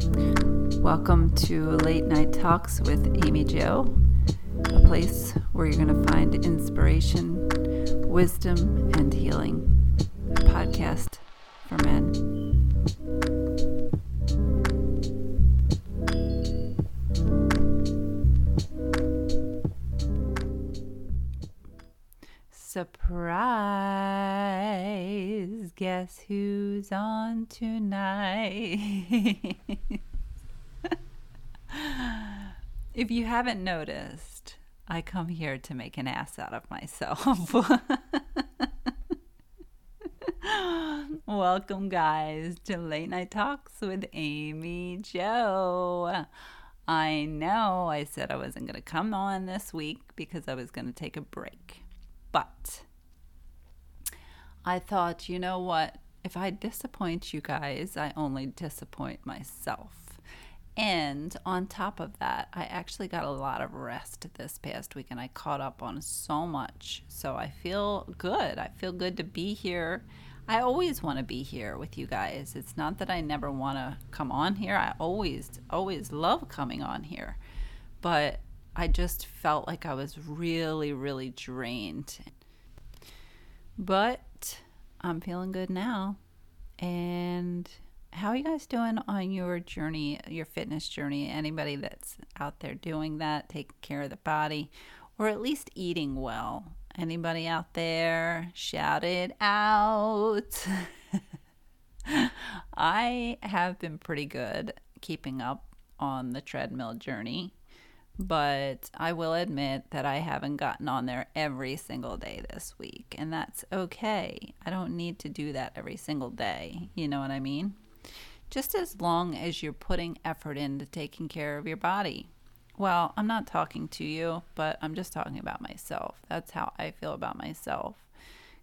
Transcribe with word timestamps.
Welcome 0.00 1.34
to 1.34 1.72
Late 1.72 2.06
Night 2.06 2.32
Talks 2.32 2.80
with 2.80 3.22
Amy 3.26 3.44
Jo, 3.44 3.94
a 4.70 4.80
place 4.86 5.32
where 5.52 5.66
you're 5.66 5.84
going 5.84 5.94
to 5.94 6.10
find 6.10 6.34
inspiration, 6.42 7.46
wisdom, 8.08 8.90
and 8.94 9.12
healing. 9.12 9.98
A 10.30 10.34
podcast 10.36 11.18
for 11.68 11.76
men. 11.84 12.14
Surprise! 22.50 23.30
Guess 25.76 26.20
who's 26.26 26.90
on 26.90 27.46
tonight? 27.46 27.89
If 33.10 33.16
you 33.16 33.24
haven't 33.24 33.64
noticed, 33.64 34.54
I 34.86 35.02
come 35.02 35.26
here 35.26 35.58
to 35.58 35.74
make 35.74 35.98
an 35.98 36.06
ass 36.06 36.38
out 36.38 36.52
of 36.52 36.70
myself. 36.70 37.52
Welcome, 41.26 41.88
guys, 41.88 42.54
to 42.66 42.76
Late 42.76 43.08
Night 43.08 43.32
Talks 43.32 43.80
with 43.80 44.04
Amy 44.12 45.00
Jo. 45.02 46.24
I 46.86 47.24
know 47.24 47.88
I 47.88 48.04
said 48.04 48.30
I 48.30 48.36
wasn't 48.36 48.66
going 48.66 48.76
to 48.76 48.80
come 48.80 49.12
on 49.12 49.46
this 49.46 49.74
week 49.74 50.02
because 50.14 50.46
I 50.46 50.54
was 50.54 50.70
going 50.70 50.86
to 50.86 50.92
take 50.92 51.16
a 51.16 51.20
break. 51.20 51.82
But 52.30 52.82
I 54.64 54.78
thought, 54.78 55.28
you 55.28 55.40
know 55.40 55.58
what? 55.58 55.96
If 56.22 56.36
I 56.36 56.50
disappoint 56.50 57.34
you 57.34 57.40
guys, 57.40 57.96
I 57.96 58.12
only 58.16 58.46
disappoint 58.46 59.26
myself. 59.26 59.99
And 60.76 61.36
on 61.44 61.66
top 61.66 62.00
of 62.00 62.18
that, 62.20 62.48
I 62.52 62.64
actually 62.64 63.08
got 63.08 63.24
a 63.24 63.30
lot 63.30 63.60
of 63.60 63.74
rest 63.74 64.26
this 64.34 64.58
past 64.58 64.94
week 64.94 65.08
and 65.10 65.20
I 65.20 65.28
caught 65.28 65.60
up 65.60 65.82
on 65.82 66.00
so 66.00 66.46
much. 66.46 67.02
So 67.08 67.34
I 67.34 67.50
feel 67.50 68.12
good. 68.16 68.58
I 68.58 68.70
feel 68.76 68.92
good 68.92 69.16
to 69.18 69.24
be 69.24 69.52
here. 69.52 70.04
I 70.48 70.60
always 70.60 71.02
want 71.02 71.18
to 71.18 71.24
be 71.24 71.42
here 71.42 71.76
with 71.76 71.98
you 71.98 72.06
guys. 72.06 72.54
It's 72.56 72.76
not 72.76 72.98
that 72.98 73.10
I 73.10 73.20
never 73.20 73.50
want 73.50 73.76
to 73.76 73.98
come 74.10 74.32
on 74.32 74.56
here. 74.56 74.76
I 74.76 74.94
always, 74.98 75.50
always 75.70 76.12
love 76.12 76.48
coming 76.48 76.82
on 76.82 77.04
here. 77.04 77.36
But 78.00 78.40
I 78.74 78.88
just 78.88 79.26
felt 79.26 79.66
like 79.66 79.86
I 79.86 79.94
was 79.94 80.18
really, 80.18 80.92
really 80.92 81.30
drained. 81.30 82.18
But 83.78 84.60
I'm 85.00 85.20
feeling 85.20 85.52
good 85.52 85.70
now. 85.70 86.16
And 86.78 87.68
how 88.12 88.28
are 88.28 88.36
you 88.36 88.44
guys 88.44 88.66
doing 88.66 88.98
on 89.08 89.30
your 89.30 89.60
journey, 89.60 90.20
your 90.28 90.44
fitness 90.44 90.88
journey? 90.88 91.28
Anybody 91.28 91.76
that's 91.76 92.16
out 92.38 92.60
there 92.60 92.74
doing 92.74 93.18
that, 93.18 93.48
taking 93.48 93.76
care 93.80 94.02
of 94.02 94.10
the 94.10 94.16
body, 94.16 94.70
or 95.18 95.28
at 95.28 95.40
least 95.40 95.70
eating 95.74 96.16
well? 96.16 96.64
Anybody 96.98 97.46
out 97.46 97.74
there? 97.74 98.50
Shout 98.52 99.04
it 99.04 99.32
out. 99.40 100.66
I 102.76 103.38
have 103.42 103.78
been 103.78 103.98
pretty 103.98 104.26
good 104.26 104.74
keeping 105.00 105.40
up 105.40 105.64
on 105.98 106.30
the 106.30 106.40
treadmill 106.40 106.94
journey, 106.94 107.54
but 108.18 108.90
I 108.94 109.12
will 109.12 109.34
admit 109.34 109.84
that 109.90 110.04
I 110.04 110.16
haven't 110.16 110.56
gotten 110.56 110.88
on 110.88 111.06
there 111.06 111.26
every 111.36 111.76
single 111.76 112.16
day 112.16 112.42
this 112.50 112.74
week, 112.78 113.14
and 113.16 113.32
that's 113.32 113.64
okay. 113.72 114.54
I 114.66 114.70
don't 114.70 114.96
need 114.96 115.18
to 115.20 115.28
do 115.28 115.52
that 115.52 115.72
every 115.76 115.96
single 115.96 116.30
day. 116.30 116.90
You 116.94 117.06
know 117.06 117.20
what 117.20 117.30
I 117.30 117.40
mean? 117.40 117.74
Just 118.50 118.74
as 118.74 119.00
long 119.00 119.36
as 119.36 119.62
you're 119.62 119.72
putting 119.72 120.18
effort 120.24 120.58
into 120.58 120.84
taking 120.84 121.28
care 121.28 121.56
of 121.56 121.68
your 121.68 121.76
body. 121.76 122.28
Well, 122.76 123.12
I'm 123.16 123.26
not 123.26 123.46
talking 123.46 123.88
to 123.88 124.04
you, 124.04 124.42
but 124.54 124.78
I'm 124.82 124.94
just 124.94 125.12
talking 125.12 125.38
about 125.38 125.60
myself. 125.60 126.16
That's 126.28 126.50
how 126.50 126.72
I 126.78 126.90
feel 126.90 127.12
about 127.12 127.38
myself. 127.38 127.96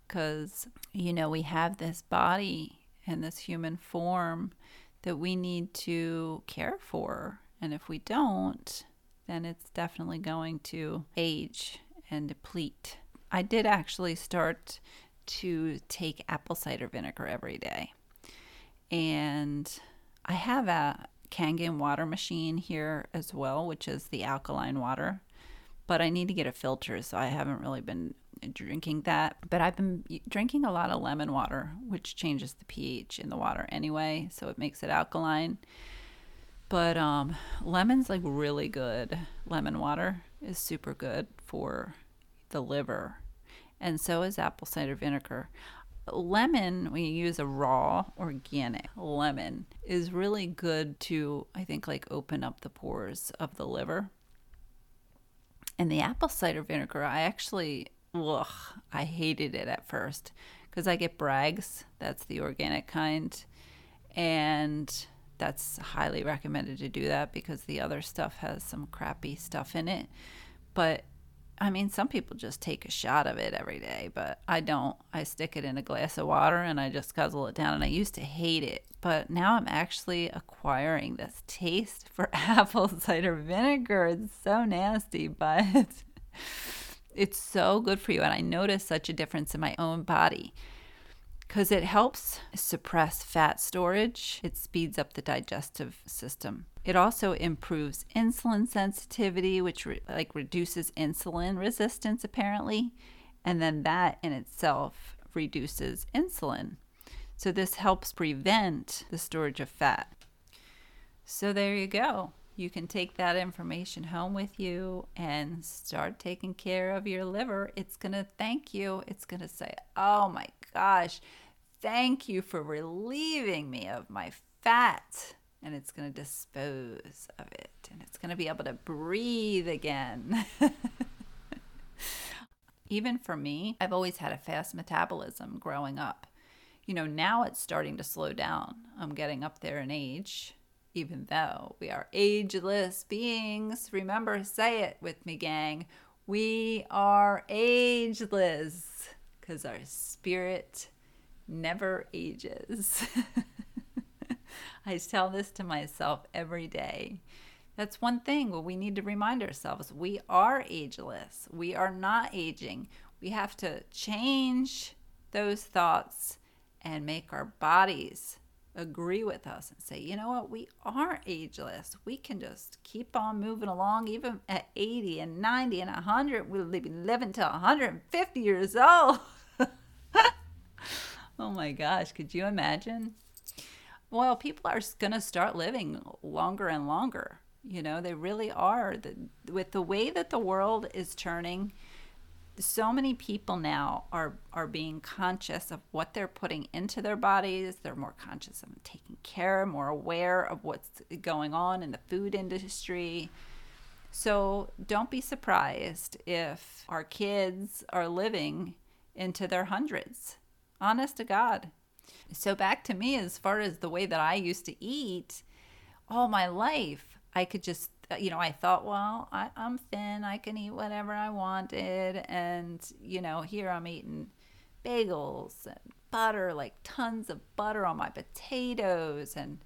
Because, 0.05 0.67
you 0.91 1.13
know, 1.13 1.29
we 1.29 1.43
have 1.43 1.77
this 1.77 2.01
body 2.01 2.79
and 3.05 3.23
this 3.23 3.37
human 3.37 3.77
form 3.77 4.51
that 5.03 5.17
we 5.17 5.35
need 5.35 5.73
to 5.73 6.43
care 6.47 6.77
for. 6.79 7.39
And 7.61 7.73
if 7.73 7.87
we 7.87 7.99
don't, 7.99 8.83
then 9.27 9.45
it's 9.45 9.69
definitely 9.69 10.17
going 10.17 10.59
to 10.59 11.05
age 11.15 11.79
and 12.09 12.27
deplete. 12.27 12.97
I 13.31 13.41
did 13.41 13.65
actually 13.65 14.15
start 14.15 14.79
to 15.27 15.79
take 15.87 16.23
apple 16.27 16.55
cider 16.55 16.87
vinegar 16.87 17.27
every 17.27 17.57
day. 17.57 17.93
And 18.91 19.69
I 20.25 20.33
have 20.33 20.67
a 20.67 21.07
Kangen 21.29 21.77
water 21.77 22.05
machine 22.05 22.57
here 22.57 23.07
as 23.13 23.33
well, 23.33 23.67
which 23.67 23.87
is 23.87 24.07
the 24.07 24.23
alkaline 24.23 24.79
water. 24.79 25.21
But 25.87 26.01
I 26.01 26.09
need 26.09 26.27
to 26.27 26.33
get 26.33 26.47
a 26.47 26.51
filter, 26.51 27.01
so 27.01 27.17
I 27.17 27.27
haven't 27.27 27.61
really 27.61 27.81
been 27.81 28.13
drinking 28.53 29.01
that. 29.01 29.37
But 29.49 29.61
I've 29.61 29.75
been 29.75 30.03
drinking 30.27 30.65
a 30.65 30.71
lot 30.71 30.89
of 30.89 31.01
lemon 31.01 31.31
water, 31.31 31.71
which 31.87 32.15
changes 32.15 32.53
the 32.53 32.65
pH 32.65 33.19
in 33.19 33.29
the 33.29 33.37
water 33.37 33.65
anyway, 33.69 34.29
so 34.31 34.49
it 34.49 34.57
makes 34.57 34.83
it 34.83 34.89
alkaline. 34.89 35.57
But 36.69 36.97
um, 36.97 37.35
lemon's 37.61 38.09
like 38.09 38.21
really 38.23 38.67
good. 38.67 39.17
Lemon 39.45 39.79
water 39.79 40.23
is 40.41 40.57
super 40.57 40.93
good 40.93 41.27
for 41.37 41.95
the 42.49 42.61
liver, 42.61 43.17
and 43.79 43.99
so 43.99 44.23
is 44.23 44.37
apple 44.37 44.67
cider 44.67 44.95
vinegar 44.95 45.49
lemon 46.15 46.91
when 46.91 47.03
you 47.03 47.11
use 47.11 47.39
a 47.39 47.45
raw 47.45 48.05
organic 48.17 48.89
lemon 48.95 49.65
is 49.83 50.11
really 50.11 50.47
good 50.47 50.99
to 50.99 51.45
i 51.55 51.63
think 51.63 51.87
like 51.87 52.05
open 52.11 52.43
up 52.43 52.61
the 52.61 52.69
pores 52.69 53.31
of 53.39 53.55
the 53.57 53.65
liver. 53.65 54.09
And 55.79 55.91
the 55.91 56.01
apple 56.01 56.29
cider 56.29 56.63
vinegar 56.63 57.03
i 57.03 57.21
actually 57.21 57.87
ugh, 58.13 58.47
i 58.91 59.03
hated 59.03 59.53
it 59.55 59.67
at 59.67 59.87
first 59.87 60.31
because 60.69 60.87
i 60.87 60.95
get 60.95 61.17
bragg's 61.17 61.85
that's 61.99 62.25
the 62.25 62.41
organic 62.41 62.87
kind. 62.87 63.43
And 64.15 64.91
that's 65.37 65.77
highly 65.77 66.23
recommended 66.23 66.79
to 66.79 66.89
do 66.89 67.07
that 67.07 67.31
because 67.31 67.63
the 67.63 67.81
other 67.81 68.01
stuff 68.01 68.37
has 68.37 68.63
some 68.63 68.87
crappy 68.87 69.35
stuff 69.35 69.75
in 69.75 69.87
it. 69.87 70.07
But 70.73 71.03
I 71.59 71.69
mean, 71.69 71.89
some 71.89 72.07
people 72.07 72.37
just 72.37 72.61
take 72.61 72.85
a 72.85 72.91
shot 72.91 73.25
of 73.25 73.37
it 73.37 73.53
every 73.53 73.79
day, 73.79 74.11
but 74.13 74.41
I 74.47 74.59
don't. 74.59 74.95
I 75.11 75.23
stick 75.23 75.57
it 75.57 75.65
in 75.65 75.77
a 75.77 75.81
glass 75.81 76.17
of 76.17 76.27
water 76.27 76.57
and 76.57 76.79
I 76.79 76.89
just 76.89 77.15
guzzle 77.15 77.47
it 77.47 77.55
down. 77.55 77.73
And 77.73 77.83
I 77.83 77.87
used 77.87 78.13
to 78.15 78.21
hate 78.21 78.63
it, 78.63 78.85
but 79.01 79.29
now 79.29 79.55
I'm 79.55 79.67
actually 79.67 80.29
acquiring 80.29 81.15
this 81.15 81.41
taste 81.47 82.09
for 82.09 82.29
apple 82.33 82.87
cider 82.89 83.35
vinegar. 83.35 84.05
It's 84.07 84.33
so 84.43 84.65
nasty, 84.65 85.27
but 85.27 85.63
it's 87.15 87.37
so 87.39 87.79
good 87.79 87.99
for 87.99 88.11
you. 88.11 88.21
And 88.21 88.33
I 88.33 88.41
notice 88.41 88.85
such 88.85 89.09
a 89.09 89.13
difference 89.13 89.55
in 89.55 89.61
my 89.61 89.75
own 89.79 90.03
body 90.03 90.53
because 91.47 91.71
it 91.71 91.83
helps 91.83 92.39
suppress 92.53 93.23
fat 93.23 93.59
storage, 93.59 94.39
it 94.43 94.57
speeds 94.57 94.99
up 94.99 95.13
the 95.13 95.21
digestive 95.21 96.01
system. 96.05 96.65
It 96.83 96.95
also 96.95 97.33
improves 97.33 98.05
insulin 98.15 98.67
sensitivity, 98.67 99.61
which 99.61 99.85
re- 99.85 100.01
like 100.09 100.35
reduces 100.35 100.91
insulin 100.91 101.57
resistance 101.57 102.23
apparently, 102.23 102.91
and 103.45 103.61
then 103.61 103.83
that 103.83 104.19
in 104.21 104.33
itself 104.33 105.17
reduces 105.33 106.05
insulin. 106.13 106.75
So 107.37 107.51
this 107.51 107.75
helps 107.75 108.13
prevent 108.13 109.05
the 109.09 109.17
storage 109.17 109.59
of 109.59 109.69
fat. 109.69 110.13
So 111.23 111.53
there 111.53 111.75
you 111.75 111.87
go. 111.87 112.31
You 112.55 112.71
can 112.71 112.87
take 112.87 113.17
that 113.17 113.35
information 113.35 114.05
home 114.05 114.33
with 114.33 114.59
you 114.59 115.07
and 115.15 115.63
start 115.63 116.17
taking 116.17 116.55
care 116.55 116.91
of 116.91 117.05
your 117.05 117.23
liver. 117.23 117.69
It's 117.75 117.95
going 117.95 118.13
to 118.13 118.25
thank 118.39 118.73
you. 118.73 119.03
It's 119.05 119.25
going 119.25 119.41
to 119.41 119.47
say, 119.47 119.73
"Oh 119.95 120.27
my 120.29 120.47
gosh, 120.73 121.21
thank 121.81 122.27
you 122.27 122.41
for 122.41 122.61
relieving 122.61 123.69
me 123.69 123.87
of 123.87 124.09
my 124.09 124.31
fat." 124.61 125.35
and 125.63 125.75
it's 125.75 125.91
going 125.91 126.11
to 126.11 126.21
dispose 126.21 127.27
of 127.37 127.47
it 127.51 127.89
and 127.91 128.01
it's 128.01 128.17
going 128.17 128.29
to 128.29 128.35
be 128.35 128.47
able 128.47 128.63
to 128.63 128.73
breathe 128.73 129.67
again. 129.67 130.45
Even 132.89 133.17
for 133.17 133.35
me, 133.35 133.75
I've 133.81 133.91
always 133.91 134.17
had 134.17 134.31
a 134.31 134.37
fast 134.37 134.73
metabolism 134.73 135.57
growing 135.59 135.99
up. 135.99 136.27
You 136.85 136.93
know, 136.93 137.05
now 137.05 137.43
it's 137.43 137.59
starting 137.59 137.97
to 137.97 138.03
slow 138.03 138.31
down. 138.31 138.75
I'm 138.97 139.13
getting 139.13 139.43
up 139.43 139.59
there 139.59 139.79
in 139.79 139.91
age, 139.91 140.53
even 140.93 141.25
though 141.29 141.75
we 141.81 141.89
are 141.89 142.07
ageless 142.13 143.03
beings. 143.03 143.89
Remember, 143.91 144.41
say 144.45 144.83
it 144.83 144.97
with 145.01 145.25
me, 145.25 145.35
gang. 145.35 145.85
We 146.27 146.85
are 146.89 147.43
ageless 147.49 149.09
because 149.41 149.65
our 149.65 149.79
spirit 149.83 150.87
never 151.47 152.05
ages. 152.13 153.05
I 154.85 154.97
tell 154.97 155.29
this 155.29 155.51
to 155.51 155.63
myself 155.63 156.25
every 156.33 156.67
day. 156.67 157.19
That's 157.75 158.01
one 158.01 158.21
thing 158.21 158.49
what 158.49 158.63
we 158.63 158.75
need 158.75 158.95
to 158.95 159.01
remind 159.01 159.43
ourselves. 159.43 159.93
We 159.93 160.19
are 160.27 160.65
ageless. 160.67 161.47
We 161.51 161.75
are 161.75 161.91
not 161.91 162.31
aging. 162.33 162.87
We 163.21 163.29
have 163.29 163.55
to 163.57 163.83
change 163.91 164.95
those 165.31 165.63
thoughts 165.63 166.37
and 166.81 167.05
make 167.05 167.31
our 167.31 167.45
bodies 167.59 168.37
agree 168.75 169.23
with 169.23 169.45
us 169.47 169.71
and 169.71 169.81
say, 169.81 169.99
you 169.99 170.15
know 170.15 170.29
what, 170.29 170.49
we 170.49 170.67
are 170.85 171.19
ageless. 171.25 171.97
We 172.05 172.15
can 172.15 172.39
just 172.39 172.77
keep 172.83 173.15
on 173.15 173.41
moving 173.41 173.69
along, 173.69 174.07
even 174.07 174.39
at 174.47 174.69
80 174.75 175.19
and 175.19 175.39
90 175.39 175.81
and 175.81 175.91
100. 175.91 176.49
We'll 176.49 176.65
be 176.65 176.81
living 176.81 177.33
to 177.33 177.41
150 177.41 178.39
years 178.39 178.75
old. 178.75 179.19
oh 181.39 181.51
my 181.51 181.71
gosh, 181.71 182.11
could 182.11 182.33
you 182.33 182.45
imagine? 182.45 183.15
Well, 184.09 184.35
people 184.35 184.69
are 184.69 184.79
going 184.99 185.11
to 185.11 185.21
start 185.21 185.55
living 185.55 186.01
longer 186.23 186.67
and 186.67 186.87
longer. 186.87 187.39
You 187.63 187.81
know, 187.81 187.99
they 187.99 188.13
really 188.13 188.51
are. 188.51 188.95
The, 188.95 189.15
with 189.51 189.71
the 189.71 189.81
way 189.81 190.09
that 190.09 190.29
the 190.29 190.39
world 190.39 190.87
is 190.93 191.13
turning, 191.15 191.73
so 192.59 192.91
many 192.91 193.13
people 193.13 193.57
now 193.57 194.05
are 194.11 194.37
are 194.53 194.67
being 194.67 194.99
conscious 195.01 195.69
of 195.69 195.81
what 195.91 196.13
they're 196.13 196.27
putting 196.27 196.67
into 196.73 197.01
their 197.01 197.15
bodies. 197.15 197.77
They're 197.83 197.95
more 197.95 198.15
conscious 198.17 198.63
of 198.63 198.69
taking 198.83 199.17
care, 199.23 199.65
more 199.65 199.89
aware 199.89 200.43
of 200.43 200.63
what's 200.63 201.01
going 201.21 201.53
on 201.53 201.83
in 201.83 201.91
the 201.91 201.99
food 202.07 202.33
industry. 202.33 203.29
So 204.11 204.71
don't 204.87 205.11
be 205.11 205.21
surprised 205.21 206.17
if 206.25 206.83
our 206.89 207.03
kids 207.03 207.83
are 207.89 208.07
living 208.07 208.73
into 209.15 209.47
their 209.47 209.65
hundreds. 209.65 210.37
Honest 210.79 211.17
to 211.17 211.23
God. 211.23 211.71
So 212.31 212.55
back 212.55 212.83
to 212.85 212.93
me 212.93 213.17
as 213.17 213.37
far 213.37 213.59
as 213.59 213.79
the 213.79 213.89
way 213.89 214.05
that 214.05 214.19
I 214.19 214.35
used 214.35 214.65
to 214.65 214.83
eat 214.83 215.43
all 216.09 216.27
my 216.27 216.47
life, 216.47 217.17
I 217.33 217.45
could 217.45 217.63
just 217.63 217.91
uh, 218.09 218.15
you 218.15 218.29
know, 218.29 218.39
I 218.39 218.51
thought, 218.51 218.85
well, 218.85 219.27
I, 219.31 219.49
I'm 219.55 219.77
thin. 219.77 220.23
I 220.23 220.37
can 220.37 220.57
eat 220.57 220.71
whatever 220.71 221.11
I 221.11 221.29
wanted. 221.29 222.23
And, 222.29 222.79
you 223.01 223.21
know, 223.21 223.41
here 223.41 223.69
I'm 223.69 223.87
eating 223.87 224.27
bagels 224.85 225.65
and 225.65 225.79
butter, 226.09 226.53
like 226.53 226.75
tons 226.83 227.29
of 227.29 227.55
butter 227.55 227.85
on 227.85 227.97
my 227.97 228.09
potatoes 228.09 229.33
and 229.35 229.59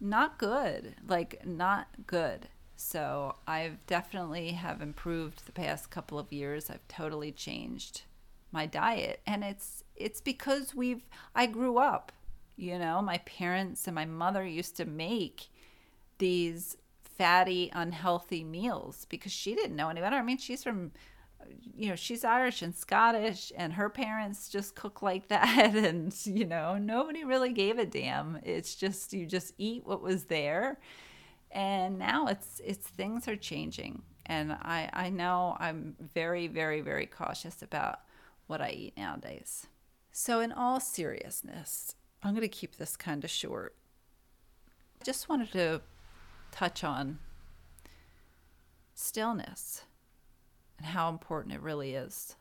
not 0.00 0.38
good, 0.38 0.94
like 1.08 1.44
not 1.44 1.88
good. 2.06 2.48
So 2.76 3.34
I've 3.48 3.84
definitely 3.86 4.52
have 4.52 4.80
improved 4.80 5.44
the 5.46 5.52
past 5.52 5.90
couple 5.90 6.18
of 6.18 6.32
years. 6.32 6.70
I've 6.70 6.86
totally 6.86 7.32
changed 7.32 8.02
my 8.50 8.66
diet 8.66 9.20
and 9.26 9.44
it's 9.44 9.84
it's 9.96 10.20
because 10.20 10.74
we've 10.74 11.06
I 11.34 11.46
grew 11.46 11.78
up, 11.78 12.12
you 12.56 12.78
know, 12.78 13.02
my 13.02 13.18
parents 13.18 13.86
and 13.86 13.94
my 13.94 14.04
mother 14.04 14.46
used 14.46 14.76
to 14.76 14.84
make 14.84 15.48
these 16.18 16.76
fatty, 17.18 17.68
unhealthy 17.74 18.44
meals 18.44 19.06
because 19.08 19.32
she 19.32 19.54
didn't 19.54 19.76
know 19.76 19.88
any 19.88 20.00
better. 20.00 20.16
I 20.16 20.22
mean, 20.22 20.38
she's 20.38 20.62
from, 20.62 20.92
you 21.76 21.88
know, 21.88 21.96
she's 21.96 22.24
Irish 22.24 22.62
and 22.62 22.74
Scottish, 22.74 23.52
and 23.56 23.72
her 23.72 23.90
parents 23.90 24.48
just 24.48 24.76
cook 24.76 25.02
like 25.02 25.28
that. 25.28 25.74
And, 25.74 26.14
you 26.24 26.46
know, 26.46 26.78
nobody 26.78 27.24
really 27.24 27.52
gave 27.52 27.78
a 27.78 27.84
damn. 27.84 28.38
It's 28.44 28.76
just, 28.76 29.12
you 29.12 29.26
just 29.26 29.52
eat 29.58 29.84
what 29.84 30.00
was 30.00 30.24
there. 30.24 30.78
And 31.50 31.98
now 31.98 32.26
it's, 32.26 32.60
it's, 32.64 32.86
things 32.86 33.26
are 33.26 33.36
changing. 33.36 34.02
And 34.26 34.52
I, 34.52 34.90
I 34.92 35.08
know 35.08 35.56
I'm 35.58 35.96
very, 36.14 36.46
very, 36.46 36.82
very 36.82 37.06
cautious 37.06 37.62
about 37.62 38.00
what 38.48 38.60
I 38.60 38.70
eat 38.70 38.96
nowadays. 38.96 39.68
So, 40.10 40.40
in 40.40 40.50
all 40.50 40.80
seriousness, 40.80 41.94
I'm 42.22 42.32
going 42.32 42.42
to 42.42 42.48
keep 42.48 42.76
this 42.76 42.96
kind 42.96 43.22
of 43.22 43.30
short. 43.30 43.76
I 45.00 45.04
just 45.04 45.28
wanted 45.28 45.52
to 45.52 45.82
touch 46.50 46.82
on 46.82 47.20
stillness 48.94 49.82
and 50.76 50.88
how 50.88 51.08
important 51.08 51.54
it 51.54 51.62
really 51.62 51.94
is, 51.94 52.34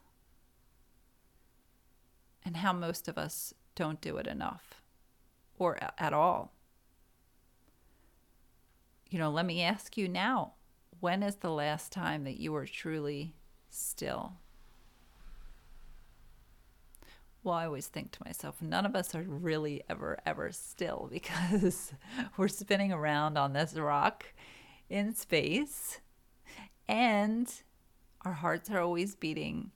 and 2.44 2.58
how 2.58 2.74
most 2.74 3.08
of 3.08 3.18
us 3.18 3.54
don't 3.76 4.02
do 4.02 4.18
it 4.18 4.26
enough 4.26 4.82
or 5.60 5.78
at 6.00 6.14
all. 6.14 6.54
You 9.10 9.20
know, 9.20 9.30
let 9.30 9.46
me 9.46 9.62
ask 9.62 9.98
you 9.98 10.08
now 10.08 10.54
when 11.00 11.22
is 11.22 11.36
the 11.36 11.52
last 11.52 11.92
time 11.92 12.24
that 12.24 12.40
you 12.40 12.52
were 12.52 12.66
truly 12.66 13.36
still? 13.70 14.34
Well, 17.48 17.56
I 17.56 17.66
always 17.66 17.88
think 17.88 18.12
to 18.12 18.24
myself, 18.26 18.62
none 18.62 18.86
of 18.86 18.94
us 18.94 19.16
are 19.16 19.24
really 19.24 19.82
ever, 19.90 20.20
ever 20.26 20.52
still 20.52 21.08
because 21.12 21.94
we're 22.36 22.50
spinning 22.50 22.92
around 22.92 23.38
on 23.38 23.54
this 23.54 23.74
rock 23.76 24.26
in 24.90 25.16
space 25.16 26.02
and 26.90 27.50
our 28.26 28.34
hearts 28.34 28.70
are 28.70 28.82
always 28.82 29.16
beating. 29.16 29.72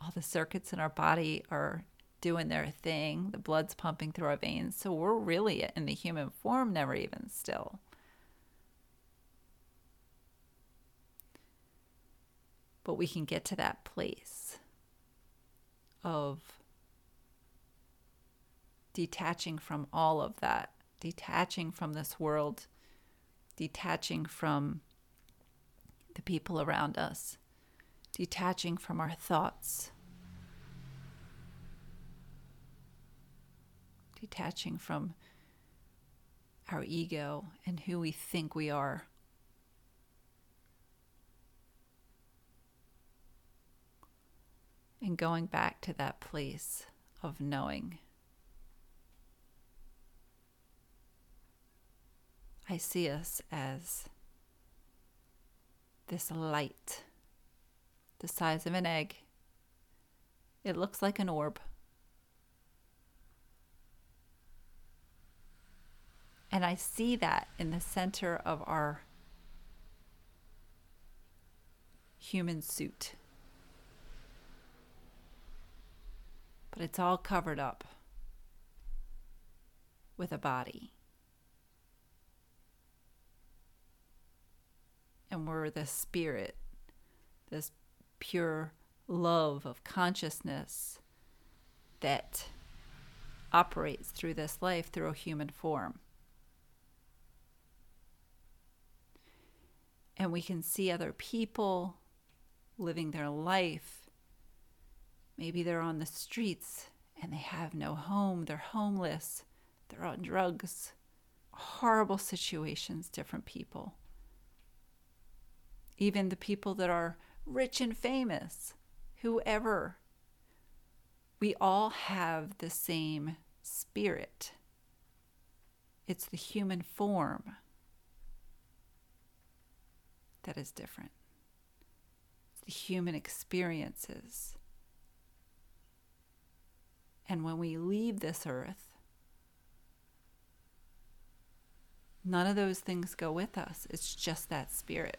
All 0.00 0.12
the 0.14 0.22
circuits 0.22 0.72
in 0.72 0.78
our 0.78 0.90
body 0.90 1.42
are 1.50 1.82
doing 2.20 2.46
their 2.46 2.72
thing. 2.82 3.30
The 3.32 3.38
blood's 3.38 3.74
pumping 3.74 4.12
through 4.12 4.28
our 4.28 4.36
veins. 4.36 4.76
So 4.76 4.92
we're 4.92 5.18
really 5.18 5.68
in 5.74 5.86
the 5.86 5.94
human 5.94 6.30
form, 6.30 6.72
never 6.72 6.94
even 6.94 7.30
still. 7.30 7.80
But 12.84 12.94
we 12.94 13.08
can 13.08 13.24
get 13.24 13.44
to 13.46 13.56
that 13.56 13.84
place 13.84 14.58
of 16.04 16.57
detaching 18.98 19.58
from 19.58 19.86
all 19.92 20.20
of 20.20 20.34
that, 20.40 20.72
detaching 20.98 21.70
from 21.70 21.92
this 21.92 22.18
world, 22.18 22.66
detaching 23.54 24.26
from 24.26 24.80
the 26.16 26.22
people 26.22 26.60
around 26.60 26.98
us, 26.98 27.38
detaching 28.12 28.76
from 28.76 28.98
our 28.98 29.12
thoughts, 29.12 29.92
detaching 34.20 34.76
from 34.76 35.14
our 36.72 36.82
ego 36.82 37.44
and 37.64 37.78
who 37.78 38.00
we 38.00 38.10
think 38.10 38.56
we 38.56 38.68
are. 38.68 39.04
And 45.00 45.16
going 45.16 45.46
back 45.46 45.80
to 45.82 45.92
that 45.92 46.18
place 46.18 46.84
of 47.22 47.40
knowing. 47.40 48.00
I 52.70 52.76
see 52.76 53.08
us 53.08 53.40
as 53.50 54.04
this 56.08 56.30
light 56.30 57.04
the 58.18 58.28
size 58.28 58.66
of 58.66 58.74
an 58.74 58.84
egg. 58.84 59.16
It 60.64 60.76
looks 60.76 61.00
like 61.00 61.18
an 61.18 61.28
orb. 61.28 61.60
And 66.50 66.64
I 66.64 66.74
see 66.74 67.16
that 67.16 67.48
in 67.58 67.70
the 67.70 67.80
center 67.80 68.40
of 68.44 68.62
our 68.66 69.02
human 72.18 72.60
suit. 72.60 73.14
But 76.70 76.82
it's 76.82 76.98
all 76.98 77.16
covered 77.16 77.60
up 77.60 77.84
with 80.16 80.32
a 80.32 80.38
body. 80.38 80.92
And 85.30 85.46
we're 85.46 85.70
the 85.70 85.86
spirit, 85.86 86.56
this 87.50 87.72
pure 88.18 88.72
love 89.06 89.66
of 89.66 89.84
consciousness 89.84 90.98
that 92.00 92.46
operates 93.52 94.10
through 94.10 94.34
this 94.34 94.58
life 94.60 94.90
through 94.90 95.08
a 95.08 95.14
human 95.14 95.48
form. 95.48 95.98
And 100.16 100.32
we 100.32 100.42
can 100.42 100.62
see 100.62 100.90
other 100.90 101.12
people 101.12 101.96
living 102.76 103.10
their 103.10 103.30
life. 103.30 104.10
Maybe 105.36 105.62
they're 105.62 105.80
on 105.80 105.98
the 105.98 106.06
streets 106.06 106.88
and 107.22 107.32
they 107.32 107.36
have 107.38 107.74
no 107.74 107.94
home, 107.94 108.44
they're 108.44 108.56
homeless, 108.56 109.44
they're 109.88 110.04
on 110.04 110.22
drugs. 110.22 110.92
Horrible 111.52 112.18
situations, 112.18 113.08
different 113.08 113.44
people 113.44 113.94
even 115.98 116.28
the 116.28 116.36
people 116.36 116.74
that 116.74 116.88
are 116.88 117.18
rich 117.44 117.80
and 117.80 117.96
famous, 117.96 118.74
whoever. 119.22 119.98
We 121.40 121.54
all 121.60 121.90
have 121.90 122.58
the 122.58 122.70
same 122.70 123.36
spirit. 123.62 124.52
It's 126.06 126.26
the 126.26 126.36
human 126.36 126.82
form 126.82 127.56
that 130.44 130.56
is 130.56 130.70
different. 130.70 131.10
It's 132.52 132.64
the 132.64 132.72
human 132.72 133.14
experiences. 133.14 134.56
And 137.28 137.44
when 137.44 137.58
we 137.58 137.76
leave 137.76 138.20
this 138.20 138.46
earth, 138.46 138.88
none 142.24 142.46
of 142.46 142.56
those 142.56 142.78
things 142.78 143.14
go 143.14 143.30
with 143.30 143.58
us. 143.58 143.86
It's 143.90 144.14
just 144.14 144.48
that 144.48 144.72
spirit. 144.72 145.18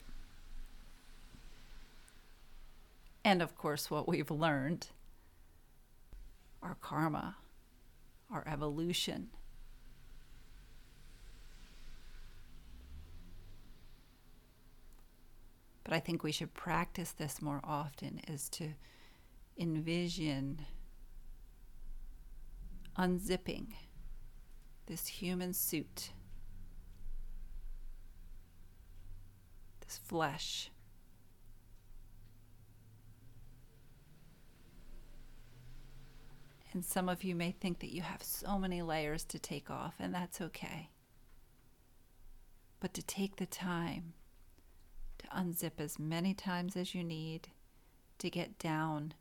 and 3.23 3.41
of 3.41 3.55
course, 3.55 3.89
what 3.91 4.07
we've 4.07 4.31
learned 4.31 4.87
our 6.61 6.75
karma, 6.81 7.37
our 8.31 8.43
evolution. 8.47 9.29
But 15.83 15.93
I 15.93 15.99
think 15.99 16.21
we 16.21 16.31
should 16.31 16.53
practice 16.53 17.11
this 17.11 17.41
more 17.41 17.61
often 17.63 18.21
is 18.27 18.47
to 18.49 18.73
envision 19.57 20.65
unzipping 22.97 23.67
this 24.85 25.07
human 25.07 25.53
suit, 25.53 26.11
this 29.81 29.97
flesh. 29.97 30.69
And 36.79 36.85
some 36.85 37.09
of 37.09 37.25
you 37.25 37.35
may 37.35 37.51
think 37.51 37.79
that 37.79 37.93
you 37.93 38.03
have 38.03 38.23
so 38.23 38.57
many 38.57 38.81
layers 38.81 39.25
to 39.25 39.37
take 39.37 39.69
off, 39.69 39.95
and 39.99 40.15
that's 40.15 40.39
okay. 40.39 40.87
But 42.79 42.93
to 42.93 43.01
take 43.01 43.35
the 43.35 43.45
time 43.45 44.13
to 45.17 45.27
unzip 45.27 45.71
as 45.79 45.99
many 45.99 46.33
times 46.33 46.77
as 46.77 46.95
you 46.95 47.03
need 47.03 47.49
to 48.19 48.29
get 48.29 48.57
down 48.57 49.13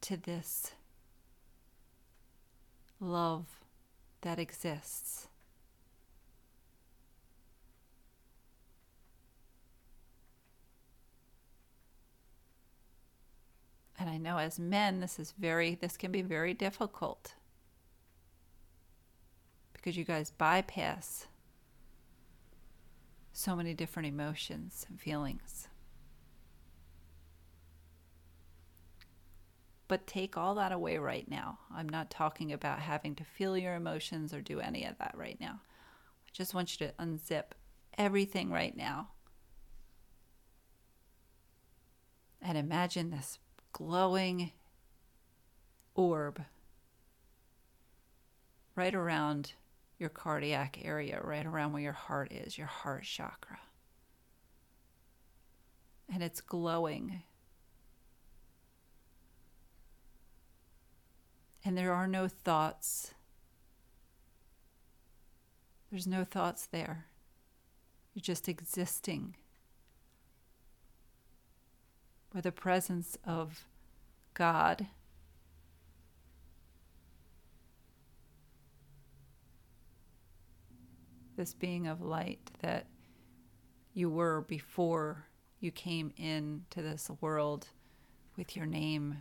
to 0.00 0.16
this 0.16 0.72
love 2.98 3.46
that 4.22 4.40
exists. 4.40 5.28
And 14.00 14.08
I 14.08 14.16
know 14.16 14.38
as 14.38 14.58
men 14.58 15.00
this 15.00 15.18
is 15.18 15.34
very 15.38 15.74
this 15.74 15.98
can 15.98 16.10
be 16.10 16.22
very 16.22 16.54
difficult 16.54 17.34
because 19.74 19.94
you 19.94 20.04
guys 20.04 20.30
bypass 20.30 21.26
so 23.34 23.54
many 23.54 23.74
different 23.74 24.08
emotions 24.08 24.86
and 24.88 24.98
feelings. 24.98 25.68
But 29.86 30.06
take 30.06 30.36
all 30.36 30.54
that 30.54 30.72
away 30.72 30.96
right 30.96 31.28
now. 31.30 31.58
I'm 31.74 31.88
not 31.88 32.10
talking 32.10 32.52
about 32.52 32.78
having 32.78 33.14
to 33.16 33.24
feel 33.24 33.58
your 33.58 33.74
emotions 33.74 34.32
or 34.32 34.40
do 34.40 34.60
any 34.60 34.84
of 34.84 34.96
that 34.98 35.14
right 35.14 35.38
now. 35.38 35.60
I 36.26 36.30
just 36.32 36.54
want 36.54 36.80
you 36.80 36.86
to 36.86 36.94
unzip 36.94 37.52
everything 37.98 38.50
right 38.50 38.74
now. 38.74 39.08
And 42.40 42.56
imagine 42.56 43.10
this 43.10 43.38
glowing 43.72 44.52
orb 45.94 46.42
right 48.74 48.94
around 48.94 49.52
your 49.98 50.08
cardiac 50.08 50.78
area, 50.82 51.20
right 51.22 51.44
around 51.44 51.72
where 51.72 51.82
your 51.82 51.92
heart 51.92 52.32
is, 52.32 52.56
your 52.56 52.66
heart 52.66 53.04
chakra. 53.04 53.58
And 56.12 56.22
it's 56.22 56.40
glowing. 56.40 57.22
And 61.64 61.76
there 61.76 61.92
are 61.92 62.06
no 62.06 62.26
thoughts. 62.26 63.12
There's 65.90 66.06
no 66.06 66.24
thoughts 66.24 66.66
there. 66.66 67.06
You're 68.14 68.22
just 68.22 68.48
existing 68.48 69.36
with 72.32 72.44
the 72.44 72.52
presence 72.52 73.18
of 73.24 73.66
God 74.34 74.86
this 81.40 81.54
being 81.54 81.86
of 81.86 82.02
light 82.02 82.50
that 82.60 82.84
you 83.94 84.10
were 84.10 84.42
before 84.42 85.24
you 85.58 85.70
came 85.70 86.12
into 86.18 86.82
this 86.82 87.10
world 87.22 87.66
with 88.36 88.54
your 88.54 88.66
name, 88.66 89.16